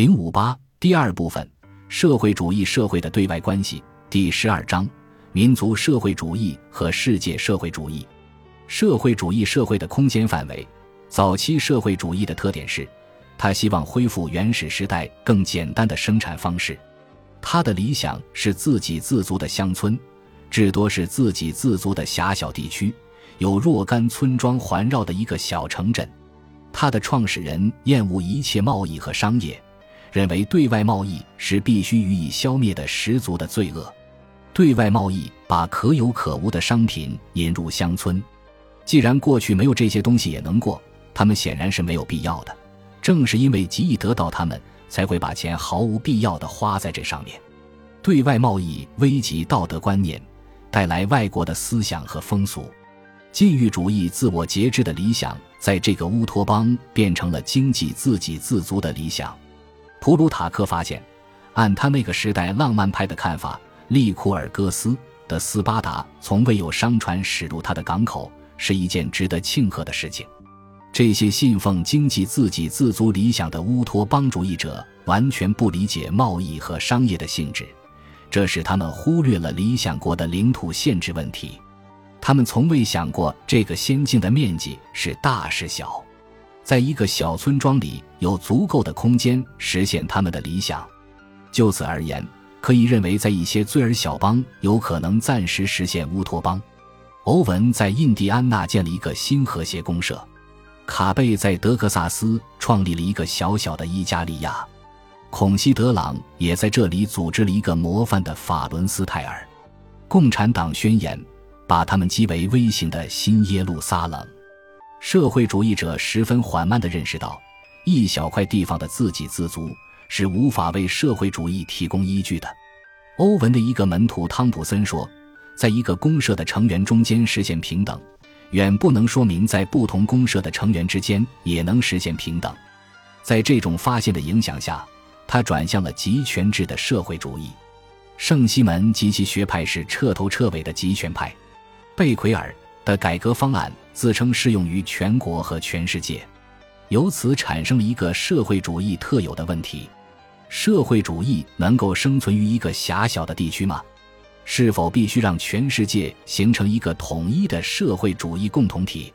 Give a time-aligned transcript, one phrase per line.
[0.00, 1.46] 零五八第二部分：
[1.86, 3.84] 社会主义社会的对外关系。
[4.08, 4.88] 第十二章：
[5.32, 8.08] 民族社会主义和世界社会主义。
[8.66, 10.66] 社会主义社会的空间范围。
[11.10, 12.88] 早期社会主义的特点是，
[13.36, 16.80] 他希望恢复原始时代更简单的生产方式。
[17.42, 20.00] 他的理想是自给自足的乡村，
[20.50, 22.94] 至多是自给自足的狭小地区，
[23.36, 26.10] 有若干村庄环绕的一个小城镇。
[26.72, 29.62] 他的创始人厌恶一切贸易和商业。
[30.12, 33.92] 认为对外贸易是必须予以消灭的十足的罪恶。
[34.52, 38.22] 对外贸易把可有可无的商品引入乡村，
[38.84, 40.82] 既然过去没有这些东西也能过，
[41.14, 42.56] 他们显然是没有必要的。
[43.00, 47.40] 正是因为急于得到他们，才会把钱毫无必要的花在这上面。
[48.02, 50.20] 对外贸易危及道德观念，
[50.70, 52.64] 带来外国的思想和风俗。
[53.30, 59.38] 禁欲主义自我节制的理想，在这个乌托邦变成了经济自给自足的理想。
[60.00, 61.02] 普鲁塔克发现，
[61.52, 64.96] 按他那个时代浪漫派的看法，利库尔戈斯
[65.28, 70.26] 的斯巴达从未有商船驶入他的港口，是一件值得庆贺的事情。
[70.92, 77.68] 这些信奉经济自给自足理想的乌托邦主义者完全不理解贸易和商业的性质，
[78.30, 81.60] 这使他们忽略了理想国的领土限制问题。
[82.20, 86.02] 他们从未想过这个先进的面积是大是小。
[86.70, 90.86] 在一个小村庄里有足够的空间实现他们的理想，
[91.50, 92.24] 就此而言，
[92.60, 96.62] 可以认为在一些罪尔小邦有可能暂时实现乌托邦。
[97.24, 100.24] 欧文在印第安纳建了一个新和谐公社，
[100.86, 104.64] 卡贝在德克萨斯创立了一个小小的伊加利亚，
[105.28, 109.44] 孔西德朗也在这里组织了一个模范的法伦斯泰尔。
[110.06, 111.20] 共产党宣言
[111.66, 114.24] 把他们击为微型的新耶路撒冷。
[115.00, 117.40] 社会主义者十分缓慢地认识到，
[117.84, 119.74] 一小块地方的自给自足
[120.08, 122.46] 是无法为社会主义提供依据的。
[123.16, 125.08] 欧文的一个门徒汤普森说
[125.56, 127.98] ：“在一个公社的成员中间实现平等，
[128.50, 132.54] 远不能说明在不同公社的成员之间也能实现平等。”
[133.22, 134.86] 在这种发现的影响下，
[135.26, 137.50] 他转向了集权制的社会主义。
[138.18, 141.34] 圣西门及其学派是彻头彻尾的集权派。
[141.96, 142.54] 贝奎尔
[142.84, 143.72] 的改革方案。
[143.92, 146.26] 自称适用于全国和全世界，
[146.88, 149.90] 由此产生了一个社会主义特有的问题：
[150.48, 153.82] 社会主义能够生存于一个狭小的地区吗？
[154.46, 159.12] 是否必须让全世界形成一个统一的社会主义共同体？